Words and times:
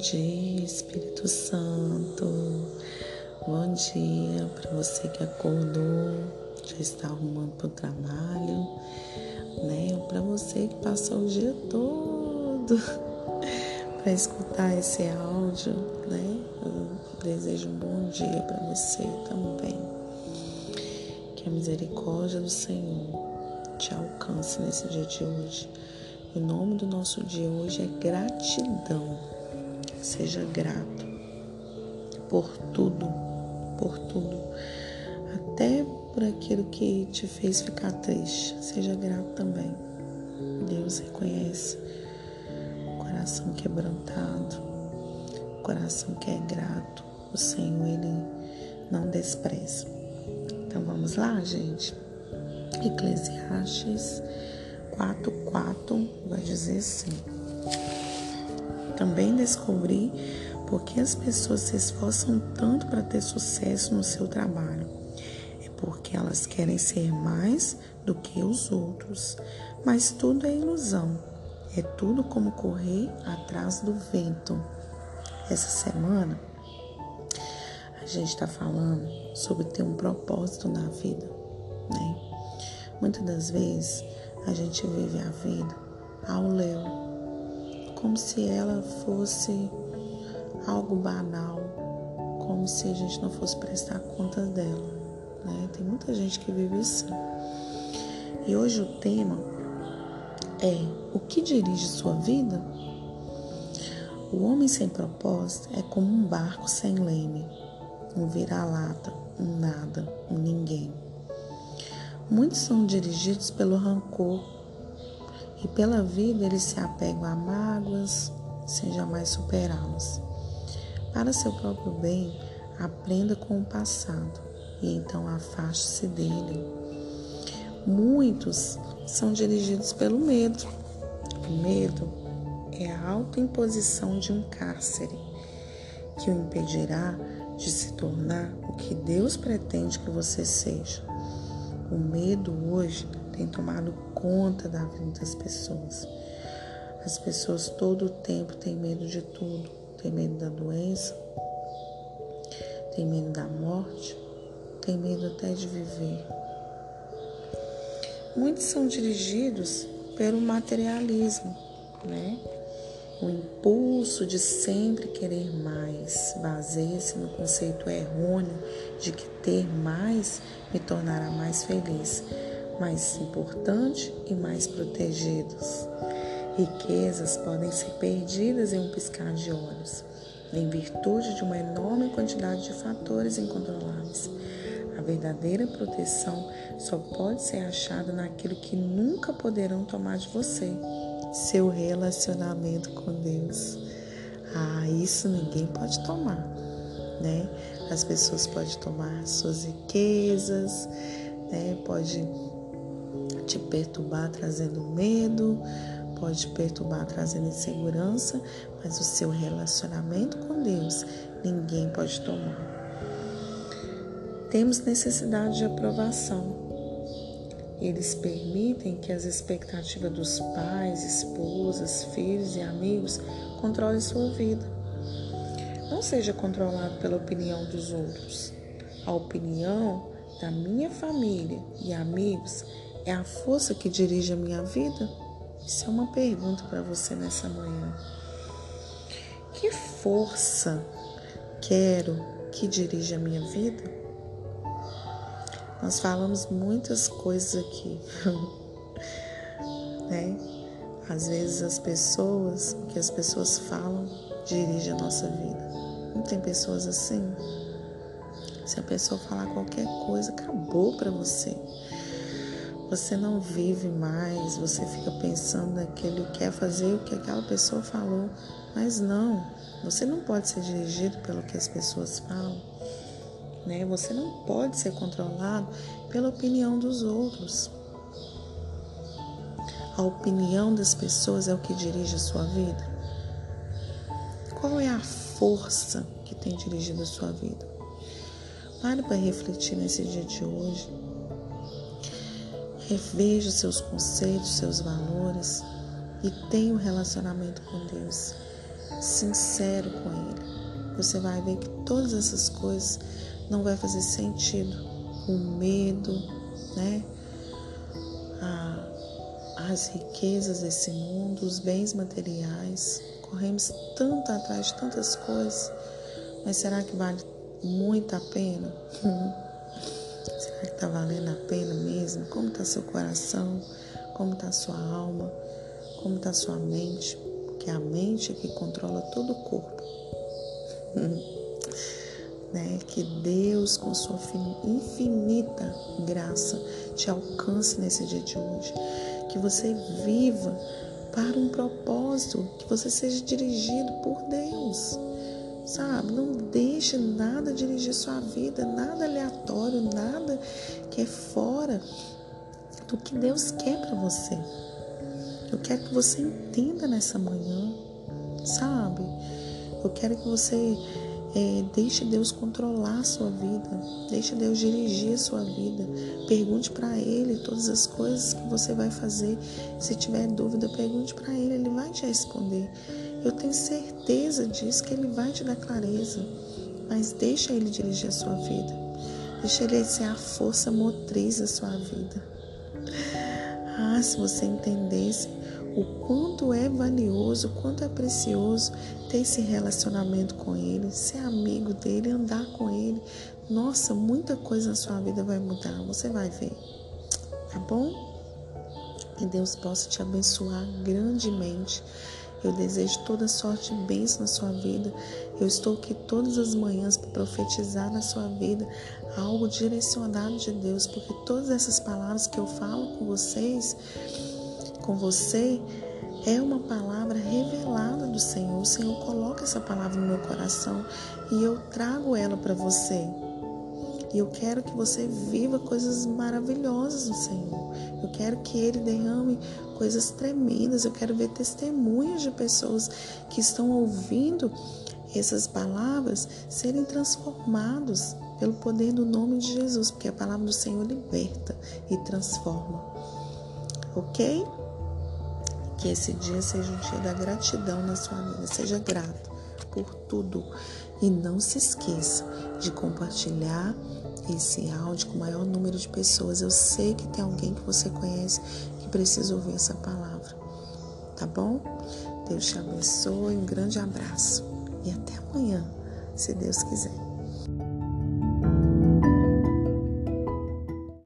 dia, 0.00 0.64
Espírito 0.64 1.28
Santo. 1.28 2.24
Bom 3.46 3.74
dia 3.74 4.46
para 4.54 4.70
você 4.70 5.06
que 5.08 5.22
acordou, 5.22 6.14
já 6.64 6.76
está 6.78 7.08
arrumando 7.08 7.52
para 7.58 7.66
o 7.66 7.70
trabalho, 7.70 8.66
né? 9.62 10.02
Para 10.08 10.22
você 10.22 10.68
que 10.68 10.74
passou 10.76 11.18
o 11.18 11.26
dia 11.26 11.54
todo 11.68 12.80
para 14.02 14.12
escutar 14.12 14.74
esse 14.78 15.02
áudio, 15.08 15.74
né? 16.08 16.40
Eu 16.64 16.86
desejo 17.22 17.68
um 17.68 17.74
bom 17.74 18.08
dia 18.10 18.40
para 18.42 18.74
você 18.74 19.02
também. 19.28 19.78
Que 21.36 21.46
a 21.46 21.52
misericórdia 21.52 22.40
do 22.40 22.48
Senhor 22.48 23.06
te 23.78 23.92
alcance 23.92 24.62
nesse 24.62 24.88
dia 24.88 25.04
de 25.04 25.24
hoje. 25.24 25.68
O 26.34 26.40
nome 26.40 26.76
do 26.76 26.86
nosso 26.86 27.22
dia 27.22 27.48
hoje 27.48 27.82
é 27.82 28.02
gratidão. 28.02 29.39
Seja 30.02 30.44
grato 30.52 31.06
por 32.28 32.48
tudo, 32.72 33.06
por 33.78 33.98
tudo, 33.98 34.40
até 35.34 35.84
por 36.14 36.24
aquilo 36.24 36.64
que 36.64 37.06
te 37.12 37.26
fez 37.26 37.60
ficar 37.60 37.92
triste. 37.92 38.56
Seja 38.62 38.94
grato 38.94 39.34
também. 39.34 39.72
Deus 40.68 41.00
reconhece 41.00 41.78
o 42.86 43.04
coração 43.04 43.52
quebrantado, 43.52 44.56
o 45.58 45.62
coração 45.62 46.14
que 46.14 46.30
é 46.30 46.38
grato. 46.48 47.04
O 47.32 47.36
Senhor, 47.36 47.86
Ele 47.86 48.24
não 48.90 49.08
despreza. 49.08 49.86
Então 50.66 50.82
vamos 50.82 51.16
lá, 51.16 51.40
gente. 51.40 51.94
Eclesiastes 52.84 54.22
4:4 54.96 56.08
vai 56.26 56.40
dizer 56.40 56.78
assim: 56.78 57.10
Também 59.00 59.34
descobri 59.34 60.12
porque 60.66 61.00
as 61.00 61.14
pessoas 61.14 61.60
se 61.60 61.74
esforçam 61.74 62.38
tanto 62.54 62.86
para 62.86 63.02
ter 63.02 63.22
sucesso 63.22 63.94
no 63.94 64.04
seu 64.04 64.28
trabalho. 64.28 64.86
É 65.64 65.70
porque 65.70 66.18
elas 66.18 66.44
querem 66.44 66.76
ser 66.76 67.10
mais 67.10 67.78
do 68.04 68.14
que 68.14 68.42
os 68.42 68.70
outros. 68.70 69.38
Mas 69.86 70.10
tudo 70.10 70.46
é 70.46 70.54
ilusão. 70.54 71.18
É 71.74 71.80
tudo 71.80 72.22
como 72.22 72.52
correr 72.52 73.08
atrás 73.24 73.80
do 73.80 73.94
vento. 73.94 74.62
Essa 75.50 75.70
semana 75.70 76.38
a 78.02 78.04
gente 78.04 78.28
está 78.28 78.46
falando 78.46 79.08
sobre 79.34 79.64
ter 79.64 79.82
um 79.82 79.94
propósito 79.94 80.68
na 80.68 80.90
vida, 80.90 81.26
né? 81.90 82.16
Muitas 83.00 83.24
das 83.24 83.50
vezes 83.50 84.04
a 84.46 84.52
gente 84.52 84.86
vive 84.86 85.18
a 85.20 85.30
vida 85.30 85.74
ao 86.28 86.48
léu, 86.48 87.09
como 88.00 88.16
se 88.16 88.48
ela 88.48 88.82
fosse 88.82 89.70
algo 90.66 90.96
banal, 90.96 91.60
como 92.46 92.66
se 92.66 92.88
a 92.88 92.94
gente 92.94 93.20
não 93.20 93.30
fosse 93.30 93.56
prestar 93.56 93.98
conta 93.98 94.42
dela. 94.46 94.90
Né? 95.44 95.68
Tem 95.72 95.84
muita 95.84 96.14
gente 96.14 96.40
que 96.40 96.50
vive 96.50 96.78
assim. 96.78 97.08
E 98.46 98.56
hoje 98.56 98.80
o 98.80 98.86
tema 99.00 99.38
é 100.62 100.76
o 101.14 101.20
que 101.20 101.40
dirige 101.42 101.86
sua 101.86 102.14
vida? 102.14 102.60
O 104.32 104.44
homem 104.44 104.68
sem 104.68 104.88
propósito 104.88 105.68
é 105.76 105.82
como 105.82 106.06
um 106.06 106.24
barco 106.24 106.68
sem 106.68 106.94
leme, 106.94 107.44
um 108.16 108.28
vira-lata, 108.28 109.12
um 109.38 109.58
nada, 109.58 110.06
um 110.30 110.38
ninguém. 110.38 110.92
Muitos 112.30 112.58
são 112.58 112.86
dirigidos 112.86 113.50
pelo 113.50 113.76
rancor 113.76 114.59
e 115.62 115.68
pela 115.68 116.02
vida 116.02 116.46
eles 116.46 116.62
se 116.62 116.80
apegam 116.80 117.24
a 117.24 117.34
mágoas 117.34 118.32
sem 118.66 118.92
jamais 118.92 119.28
superá-las. 119.28 120.20
Para 121.12 121.32
seu 121.32 121.52
próprio 121.52 121.92
bem, 121.92 122.38
aprenda 122.78 123.34
com 123.34 123.60
o 123.60 123.64
passado 123.64 124.40
e 124.80 124.94
então 124.94 125.26
afaste-se 125.26 126.06
dele. 126.06 126.64
Muitos 127.86 128.78
são 129.06 129.32
dirigidos 129.32 129.92
pelo 129.92 130.18
medo. 130.18 130.66
O 131.48 131.62
medo 131.62 132.08
é 132.72 132.90
a 132.92 133.08
autoimposição 133.08 134.18
de 134.18 134.32
um 134.32 134.42
cárcere 134.42 135.18
que 136.18 136.30
o 136.30 136.40
impedirá 136.42 137.16
de 137.56 137.70
se 137.70 137.92
tornar 137.94 138.52
o 138.68 138.74
que 138.74 138.94
Deus 138.94 139.36
pretende 139.36 139.98
que 139.98 140.10
você 140.10 140.44
seja. 140.44 141.02
O 141.90 141.98
medo 141.98 142.52
hoje 142.70 143.06
tem 143.40 143.46
tomado 143.46 143.94
conta 144.14 144.68
da 144.68 144.84
vida 144.84 145.18
das 145.18 145.34
pessoas. 145.34 146.06
As 147.06 147.18
pessoas 147.18 147.70
todo 147.70 148.04
o 148.04 148.10
tempo 148.10 148.54
têm 148.54 148.76
medo 148.76 149.06
de 149.06 149.22
tudo. 149.22 149.70
Tem 149.96 150.10
medo 150.10 150.34
da 150.34 150.48
doença, 150.50 151.14
tem 152.94 153.06
medo 153.06 153.30
da 153.30 153.44
morte, 153.44 154.16
tem 154.82 154.96
medo 154.96 155.26
até 155.26 155.52
de 155.52 155.66
viver. 155.66 156.26
Muitos 158.36 158.64
são 158.64 158.86
dirigidos 158.86 159.86
pelo 160.16 160.40
materialismo, 160.40 161.56
né? 162.04 162.38
O 163.22 163.28
impulso 163.28 164.24
de 164.24 164.38
sempre 164.38 165.08
querer 165.08 165.54
mais 165.62 166.34
baseia-se 166.40 167.18
no 167.18 167.28
conceito 167.28 167.88
errôneo 167.90 168.58
de 168.98 169.12
que 169.12 169.26
ter 169.42 169.66
mais 169.66 170.40
me 170.72 170.80
tornará 170.80 171.30
mais 171.30 171.64
feliz, 171.64 172.24
mais 172.80 173.18
importante 173.18 174.12
e 174.26 174.34
mais 174.34 174.66
protegidos. 174.66 175.86
Riquezas 176.56 177.36
podem 177.36 177.70
ser 177.70 177.90
perdidas 178.00 178.72
em 178.72 178.80
um 178.80 178.90
piscar 178.90 179.32
de 179.34 179.52
olhos, 179.52 180.04
em 180.52 180.68
virtude 180.68 181.34
de 181.36 181.42
uma 181.42 181.58
enorme 181.58 182.08
quantidade 182.08 182.64
de 182.64 182.72
fatores 182.72 183.38
incontroláveis. 183.38 184.30
A 184.98 185.02
verdadeira 185.02 185.66
proteção 185.66 186.50
só 186.78 186.98
pode 186.98 187.42
ser 187.42 187.58
achada 187.58 188.12
naquilo 188.12 188.56
que 188.56 188.74
nunca 188.74 189.32
poderão 189.32 189.84
tomar 189.84 190.18
de 190.18 190.28
você 190.28 190.72
seu 191.32 191.68
relacionamento 191.68 192.90
com 192.90 193.12
Deus. 193.12 193.78
Ah, 194.54 194.88
isso 194.88 195.28
ninguém 195.28 195.66
pode 195.66 196.02
tomar, 196.04 196.44
né? 197.20 197.48
As 197.90 198.02
pessoas 198.02 198.46
podem 198.46 198.76
tomar 198.78 199.26
suas 199.26 199.64
riquezas, 199.64 200.88
né? 201.50 201.78
Pode 201.84 202.28
te 203.46 203.58
perturbar 203.58 204.30
trazendo 204.30 204.80
medo, 204.80 205.60
pode 206.18 206.46
perturbar 206.48 207.06
trazendo 207.06 207.48
insegurança, 207.48 208.40
mas 208.82 209.00
o 209.00 209.04
seu 209.04 209.30
relacionamento 209.30 210.38
com 210.38 210.62
Deus 210.62 211.04
ninguém 211.42 211.88
pode 211.88 212.20
tomar. 212.20 212.70
Temos 214.50 214.80
necessidade 214.80 215.58
de 215.58 215.64
aprovação. 215.64 216.58
Eles 217.80 218.14
permitem 218.14 218.96
que 218.96 219.10
as 219.10 219.24
expectativas 219.24 220.12
dos 220.12 220.40
pais, 220.54 221.02
esposas, 221.02 222.04
filhos 222.14 222.56
e 222.56 222.60
amigos 222.60 223.20
controlem 223.60 224.00
sua 224.00 224.30
vida. 224.30 224.66
Não 225.88 226.02
seja 226.02 226.32
controlado 226.32 226.98
pela 226.98 227.16
opinião 227.16 227.64
dos 227.66 227.92
outros. 227.92 228.52
A 229.06 229.12
opinião 229.12 230.10
da 230.40 230.50
minha 230.50 230.90
família 230.90 231.58
e 231.80 231.92
amigos 231.92 232.64
é 233.04 233.12
a 233.12 233.24
força 233.24 233.74
que 233.74 233.88
dirige 233.88 234.32
a 234.32 234.36
minha 234.36 234.62
vida? 234.62 235.08
Isso 235.66 235.86
é 235.86 235.88
uma 235.88 236.12
pergunta 236.12 236.64
para 236.64 236.82
você 236.82 237.14
nessa 237.14 237.48
manhã. 237.48 237.94
Que 239.52 239.70
força 239.70 240.84
quero 241.60 242.16
que 242.52 242.66
dirija 242.66 243.16
a 243.16 243.18
minha 243.18 243.40
vida? 243.48 243.82
Nós 245.82 245.98
falamos 245.98 246.46
muitas 246.46 247.08
coisas 247.08 247.64
aqui, 247.64 247.98
né? 250.10 250.36
Às 251.08 251.26
vezes 251.26 251.62
as 251.62 251.78
pessoas, 251.78 252.76
o 252.80 252.86
que 252.86 252.98
as 252.98 253.10
pessoas 253.10 253.58
falam, 253.58 254.06
dirige 254.46 254.90
a 254.90 254.94
nossa 254.94 255.26
vida. 255.26 255.70
Não 256.14 256.22
tem 256.22 256.40
pessoas 256.40 256.86
assim? 256.86 257.34
Se 258.66 258.78
a 258.78 258.82
pessoa 258.82 259.18
falar 259.20 259.46
qualquer 259.46 259.86
coisa, 260.06 260.30
acabou 260.30 260.96
para 260.96 261.10
você. 261.10 261.56
Você 262.90 263.16
não 263.16 263.40
vive 263.40 263.88
mais, 263.88 264.56
você 264.56 264.84
fica 264.84 265.10
pensando 265.12 265.74
naquilo, 265.74 266.26
quer 266.32 266.50
fazer 266.50 266.94
o 266.94 267.04
que 267.04 267.14
aquela 267.14 267.42
pessoa 267.42 267.82
falou. 267.82 268.28
Mas 268.74 269.00
não, 269.00 269.46
você 269.82 270.04
não 270.04 270.20
pode 270.20 270.48
ser 270.48 270.60
dirigido 270.60 271.16
pelo 271.18 271.42
que 271.42 271.56
as 271.56 271.68
pessoas 271.68 272.18
falam 272.18 272.70
né? 273.66 273.84
Você 273.84 274.12
não 274.12 274.44
pode 274.44 274.76
ser 274.76 274.92
controlado 274.92 275.68
pela 276.08 276.28
opinião 276.28 276.78
dos 276.78 277.02
outros. 277.02 277.70
A 279.96 280.02
opinião 280.02 280.74
das 280.74 280.94
pessoas 280.94 281.48
é 281.48 281.54
o 281.54 281.58
que 281.58 281.74
dirige 281.74 282.16
a 282.16 282.18
sua 282.18 282.44
vida. 282.44 282.90
Qual 284.60 284.80
é 284.80 284.88
a 284.88 285.00
força 285.00 286.06
que 286.24 286.34
tem 286.34 286.56
dirigido 286.56 287.02
a 287.02 287.06
sua 287.06 287.32
vida? 287.32 287.68
Pare 288.80 289.02
para 289.02 289.16
refletir 289.16 289.76
nesse 289.76 290.04
dia 290.04 290.24
de 290.24 290.44
hoje. 290.44 290.88
Reveja 292.90 293.50
os 293.50 293.54
seus 293.54 293.80
conceitos, 293.80 294.56
seus 294.56 294.80
valores 294.80 295.62
e 296.24 296.30
tenha 296.50 296.74
um 296.74 296.76
relacionamento 296.76 297.62
com 297.62 297.86
Deus. 297.86 298.34
sincero 299.00 299.88
com 299.88 300.10
Ele, 300.10 300.96
você 300.96 301.20
vai 301.20 301.40
ver 301.42 301.56
que 301.58 301.68
todas 301.86 302.12
essas 302.12 302.48
coisas 302.48 302.98
não 303.48 303.62
vai 303.62 303.76
fazer 303.76 304.02
sentido. 304.02 304.76
O 305.28 305.38
medo, 305.38 306.12
né? 306.74 307.04
As 309.70 309.86
riquezas 309.86 310.62
desse 310.62 310.90
mundo, 310.90 311.46
os 311.46 311.60
bens 311.60 311.94
materiais. 311.94 313.00
Corremos 313.22 313.72
tanto 313.94 314.32
atrás 314.32 314.66
de 314.66 314.74
tantas 314.74 315.14
coisas, 315.14 315.70
mas 316.44 316.56
será 316.56 316.82
que 316.82 316.96
vale 316.96 317.22
muito 317.62 318.16
a 318.16 318.20
pena? 318.32 318.74
será 320.60 320.66
que 320.66 320.66
está 320.66 320.88
valendo 320.88 321.30
a 321.30 321.34
pena 321.48 321.74
mesmo? 321.74 322.26
Como 322.26 322.48
está 322.48 322.64
seu 322.64 322.82
coração? 322.82 323.60
Como 324.14 324.34
está 324.34 324.52
sua 324.52 324.76
alma? 324.76 325.30
Como 326.02 326.16
está 326.16 326.32
sua 326.32 326.56
mente? 326.56 327.16
Porque 327.46 327.70
a 327.70 327.78
mente 327.78 328.32
é 328.32 328.34
que 328.34 328.48
controla 328.48 329.00
todo 329.12 329.32
o 329.32 329.42
corpo. 329.44 329.82
né? 332.52 332.78
Que 332.86 333.02
Deus, 333.02 333.76
com 333.76 333.94
sua 333.94 334.18
infinita 334.64 335.74
graça, 336.06 336.60
te 336.94 337.10
alcance 337.10 337.80
nesse 337.80 338.04
dia 338.06 338.20
de 338.20 338.36
hoje. 338.36 338.74
Que 339.30 339.38
você 339.38 339.74
viva 340.04 340.54
para 341.12 341.38
um 341.38 341.48
propósito, 341.48 342.46
que 342.58 342.68
você 342.68 342.90
seja 342.90 343.22
dirigido 343.24 343.92
por 344.02 344.22
Deus. 344.24 344.98
Sabe? 345.70 346.10
Não 346.10 346.32
deixe 346.32 346.96
nada 346.98 347.52
dirigir 347.52 347.94
sua 347.94 348.18
vida, 348.18 348.64
nada 348.66 349.04
aleatório, 349.04 349.80
nada 349.82 350.36
que 350.90 351.00
é 351.00 351.06
fora 351.06 351.80
do 352.88 352.96
que 352.96 353.14
Deus 353.14 353.52
quer 353.52 353.80
para 353.80 353.94
você. 353.94 354.36
Eu 355.52 355.58
quero 355.58 355.84
que 355.84 355.94
você 355.94 356.22
entenda 356.22 356.88
nessa 356.88 357.20
manhã, 357.20 357.72
sabe? 358.44 359.02
Eu 359.84 359.90
quero 359.90 360.16
que 360.16 360.28
você 360.28 360.76
é, 361.36 361.64
deixe 361.72 362.04
Deus 362.04 362.32
controlar 362.32 362.98
a 362.98 363.04
sua 363.04 363.30
vida, 363.30 363.70
deixe 364.10 364.34
Deus 364.34 364.58
dirigir 364.58 365.14
a 365.14 365.18
sua 365.18 365.44
vida. 365.44 365.86
Pergunte 366.26 366.68
para 366.72 366.98
Ele 366.98 367.36
todas 367.44 367.68
as 367.68 367.86
coisas 367.86 368.34
que 368.34 368.48
você 368.48 368.74
vai 368.74 368.90
fazer. 368.90 369.38
Se 369.78 369.94
tiver 369.94 370.26
dúvida, 370.26 370.68
pergunte 370.70 371.14
para 371.14 371.32
Ele, 371.32 371.54
Ele 371.54 371.68
vai 371.68 371.90
te 371.90 372.06
responder. 372.06 372.68
Eu 373.24 373.32
tenho 373.32 373.52
certeza 373.52 374.46
disso, 374.46 374.84
que 374.84 374.94
Ele 374.94 375.08
vai 375.08 375.30
te 375.32 375.44
dar 375.44 375.56
clareza. 375.56 376.20
Mas 376.88 377.12
deixa 377.12 377.52
Ele 377.52 377.70
dirigir 377.70 378.08
a 378.08 378.12
sua 378.12 378.34
vida. 378.34 378.72
Deixa 379.40 379.64
Ele 379.64 379.84
ser 379.84 380.04
a 380.04 380.14
força 380.14 380.70
motriz 380.70 381.38
da 381.38 381.46
sua 381.46 381.70
vida. 381.70 382.22
Ah, 383.78 384.02
se 384.02 384.16
você 384.16 384.44
entendesse 384.44 385.28
o 385.76 385.84
quanto 386.06 386.52
é 386.52 386.68
valioso, 386.68 387.48
o 387.48 387.62
quanto 387.62 387.84
é 387.84 387.88
precioso 387.88 388.72
ter 389.08 389.18
esse 389.18 389.40
relacionamento 389.40 390.34
com 390.34 390.56
Ele, 390.56 390.90
ser 390.90 391.18
amigo 391.18 391.72
dele, 391.74 392.10
andar 392.10 392.44
com 392.52 392.70
Ele. 392.70 393.00
Nossa, 393.48 393.94
muita 393.94 394.36
coisa 394.36 394.70
na 394.70 394.74
sua 394.74 395.00
vida 395.00 395.22
vai 395.22 395.38
mudar, 395.38 395.82
você 395.86 396.08
vai 396.08 396.28
ver. 396.28 396.52
Tá 397.52 397.58
bom? 397.58 397.92
Que 399.16 399.26
Deus 399.26 399.54
possa 399.56 399.88
te 399.88 400.00
abençoar 400.02 400.64
grandemente. 400.82 401.82
Eu 402.42 402.52
desejo 402.52 402.98
toda 403.00 403.28
sorte 403.28 403.72
e 403.74 403.76
bênção 403.86 404.22
na 404.22 404.26
sua 404.26 404.50
vida. 404.52 404.92
Eu 405.40 405.46
estou 405.46 405.74
aqui 405.74 405.94
todas 405.94 406.38
as 406.38 406.54
manhãs 406.54 406.96
para 406.96 407.10
profetizar 407.10 407.92
na 407.92 408.00
sua 408.00 408.28
vida 408.28 408.66
algo 409.16 409.48
direcionado 409.48 410.36
de 410.38 410.52
Deus, 410.52 410.86
porque 410.86 411.12
todas 411.26 411.50
essas 411.50 411.78
palavras 411.78 412.26
que 412.26 412.38
eu 412.38 412.46
falo 412.46 412.96
com 412.96 413.06
vocês 413.06 413.76
com 414.82 414.96
você 414.96 415.60
é 416.26 416.40
uma 416.40 416.58
palavra 416.60 417.18
revelada 417.18 418.06
do 418.06 418.18
Senhor. 418.18 418.60
O 418.60 418.64
Senhor 418.64 418.98
coloca 419.04 419.44
essa 419.44 419.60
palavra 419.60 420.00
no 420.00 420.06
meu 420.06 420.18
coração 420.18 420.84
e 421.30 421.42
eu 421.42 421.58
trago 421.70 422.16
ela 422.16 422.36
para 422.36 422.54
você. 422.54 423.08
E 424.12 424.18
eu 424.18 424.26
quero 424.26 424.62
que 424.62 424.72
você 424.72 425.06
viva 425.06 425.58
coisas 425.58 426.04
maravilhosas 426.04 427.08
do 427.08 427.14
Senhor. 427.14 427.74
Eu 428.02 428.10
quero 428.10 428.38
que 428.38 428.58
Ele 428.58 428.80
derrame 428.80 429.38
coisas 429.78 430.10
tremendas. 430.10 430.84
Eu 430.84 430.90
quero 430.90 431.14
ver 431.14 431.28
testemunhos 431.28 432.22
de 432.22 432.30
pessoas 432.32 432.90
que 433.28 433.40
estão 433.40 433.70
ouvindo 433.70 434.50
essas 435.14 435.46
palavras 435.46 436.28
serem 436.48 436.84
transformados 436.84 438.14
pelo 438.38 438.54
poder 438.54 438.92
do 438.92 439.04
nome 439.04 439.38
de 439.38 439.52
Jesus, 439.54 439.90
porque 439.90 440.08
a 440.08 440.12
palavra 440.12 440.46
do 440.46 440.52
Senhor 440.52 440.84
liberta 440.86 441.56
e 441.90 441.96
transforma. 441.98 442.82
Ok? 443.94 444.44
Que 445.78 445.88
esse 445.88 446.12
dia 446.14 446.40
seja 446.40 446.70
um 446.70 446.76
dia 446.76 446.98
da 447.00 447.12
gratidão 447.12 447.84
na 447.86 447.96
sua 447.96 448.20
vida. 448.22 448.46
Seja 448.46 448.78
grato 448.78 449.30
por 449.70 449.94
tudo. 449.94 450.44
E 451.02 451.08
não 451.08 451.40
se 451.40 451.58
esqueça 451.58 452.24
de 452.60 452.70
compartilhar 452.70 453.74
esse 454.28 454.70
áudio 454.70 455.08
com 455.08 455.14
o 455.14 455.20
maior 455.20 455.44
número 455.44 455.78
de 455.78 455.88
pessoas. 455.88 456.40
Eu 456.40 456.50
sei 456.50 456.94
que 456.94 457.06
tem 457.08 457.24
alguém 457.24 457.54
que 457.54 457.60
você 457.62 457.88
conhece 457.90 458.40
que 458.80 458.88
precisa 458.88 459.34
ouvir 459.34 459.54
essa 459.54 459.74
palavra. 459.74 460.36
Tá 461.16 461.26
bom? 461.26 461.60
Deus 462.28 462.46
te 462.46 462.58
abençoe. 462.58 463.36
Um 463.36 463.44
grande 463.44 463.78
abraço. 463.78 464.44
E 464.84 464.90
até 464.90 465.12
amanhã, 465.18 465.64
se 466.14 466.32
Deus 466.34 466.62
quiser. 466.62 467.09